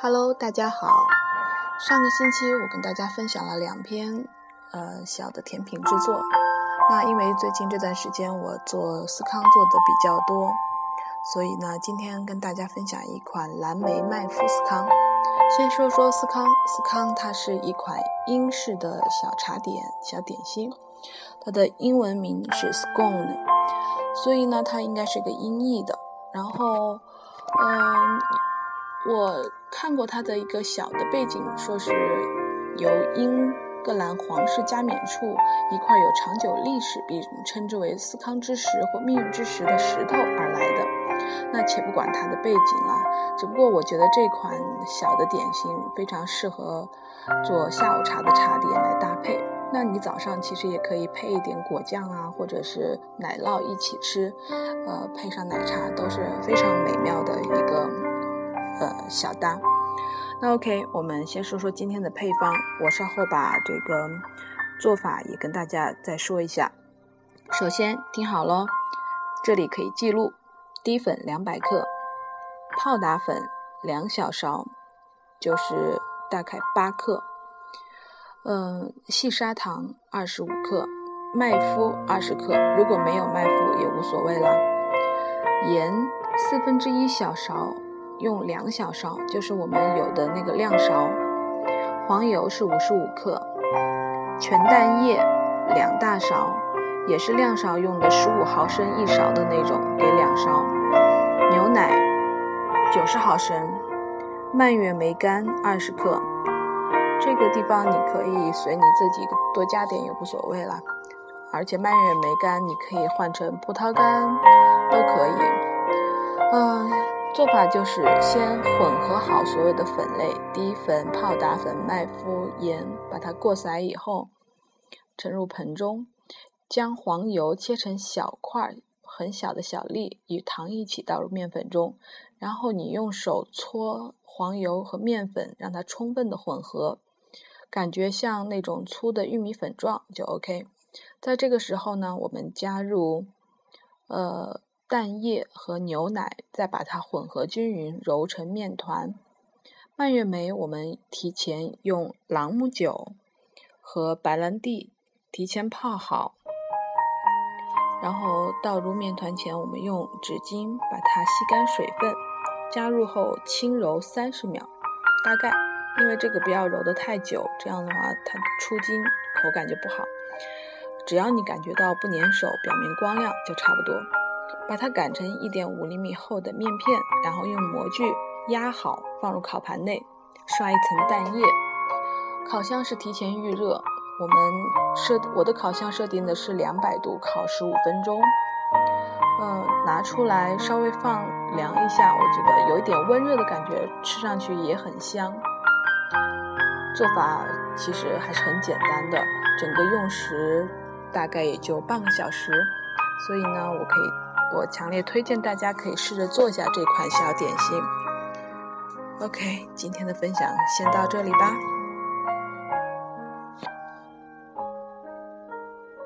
[0.00, 0.86] Hello，大家好。
[1.80, 4.28] 上个星期我跟大家分享了两篇
[4.70, 6.14] 呃小的甜品制作。
[6.88, 10.52] 那因为最近这段时间我做司康做的比较多，
[11.34, 14.86] 所以呢，今天跟大家分享一款蓝莓麦麸司康。
[15.56, 20.72] 先说说司康，司康它是一款英式的小茶点、小点心，
[21.40, 23.36] 它的英文名是 scone，
[24.22, 25.98] 所以呢，它应该是个音译的。
[26.32, 27.00] 然后，
[27.60, 28.20] 嗯。
[29.08, 29.32] 我
[29.70, 31.92] 看过它的一个小的背景，说是
[32.78, 33.52] 由英
[33.84, 35.26] 格兰皇室加冕处
[35.72, 40.86] 一块有长久历史，并称之为斯康之石或命运之石的石头而来的。
[41.52, 43.02] 那且不管它的背景了，
[43.36, 44.52] 只不过我觉得这款
[44.86, 46.88] 小的点心非常适合
[47.44, 49.38] 做下午茶的茶点来搭配。
[49.70, 54.34] 那你早上其实也可以配一点果酱啊，或者是奶酪一起吃，
[54.86, 58.07] 呃，配上奶茶都是非常美妙的一个。
[58.80, 59.58] 呃，小搭。
[60.40, 62.54] 那 OK，我们先说说今天的配方。
[62.82, 64.08] 我稍后把这个
[64.80, 66.70] 做法也跟大家再说一下。
[67.50, 68.66] 首先听好喽，
[69.42, 70.32] 这里可以记录：
[70.84, 71.86] 低粉两百克，
[72.78, 73.48] 泡打粉
[73.82, 74.66] 两小勺，
[75.40, 76.00] 就是
[76.30, 77.24] 大概八克。
[78.44, 80.86] 嗯，细砂糖二十五克，
[81.34, 84.48] 麦麸二十克，如果没有麦麸也无所谓了。
[85.66, 85.92] 盐
[86.36, 87.74] 四分之一小勺。
[88.20, 91.08] 用两小勺，就是我们有的那个量勺。
[92.06, 93.40] 黄油是五十五克，
[94.40, 95.16] 全蛋液
[95.74, 96.52] 两大勺，
[97.06, 100.64] 也是量勺用的，十五毫升一勺的那种，给两勺。
[101.50, 101.90] 牛奶
[102.92, 103.56] 九十毫升，
[104.52, 106.20] 蔓越莓干二十克。
[107.20, 110.74] 这个地方你可以随你自己多加点也无所谓了。
[111.52, 114.28] 而且蔓越莓干你可以换成葡萄干
[114.90, 115.32] 都可以。
[116.52, 117.17] 嗯。
[117.34, 124.28] 做法就是先混合好所有的粉类，低粉、泡打粉、麦麸、盐，把它过筛以后，
[125.16, 126.08] 盛入盆中，
[126.68, 131.94] 将黄油切成小块、很小的小粒，与糖一起倒入面粉中，
[132.38, 136.98] 然后你用手搓黄油和面粉，让它充分的混合，
[137.70, 140.66] 感觉像那种粗的玉米粉状就 OK。
[141.20, 143.26] 在这个时候呢，我们加入，
[144.08, 144.60] 呃。
[144.88, 149.14] 蛋液和牛奶，再把它混合均匀，揉成面团。
[149.94, 153.12] 蔓越莓我们提前用朗姆酒
[153.82, 154.90] 和白兰地
[155.30, 156.32] 提前泡好，
[158.02, 162.10] 然后倒入面团前，我们用纸巾把它吸干水分。
[162.72, 164.66] 加入后轻揉三十秒，
[165.22, 165.52] 大概，
[166.00, 170.02] 因为这个不要揉得太久，这样的话它出筋口感就不好。
[171.06, 173.94] 只要你感觉到不粘手，表面光亮就差不多。
[174.68, 178.04] 把它擀成一点五厘米厚的面片，然后用模具
[178.48, 180.04] 压好，放入烤盘内，
[180.46, 181.42] 刷一层蛋液。
[182.50, 183.82] 烤箱是提前预热，
[184.20, 184.36] 我们
[184.94, 188.20] 设我的烤箱设定的是两百度，烤十五分钟。
[189.40, 191.24] 嗯，拿出来稍微放
[191.56, 195.32] 凉一下，我觉得有一点温热的感觉，吃上去也很香。
[196.94, 199.18] 做法其实还是很简单的，
[199.58, 200.68] 整个用时
[201.10, 202.52] 大概也就半个小时，
[203.26, 204.27] 所以呢，我可以。
[204.54, 207.82] 我强烈推荐大家可以试着做一下这款小点心。
[209.20, 211.77] OK，今天的分享先到这里吧。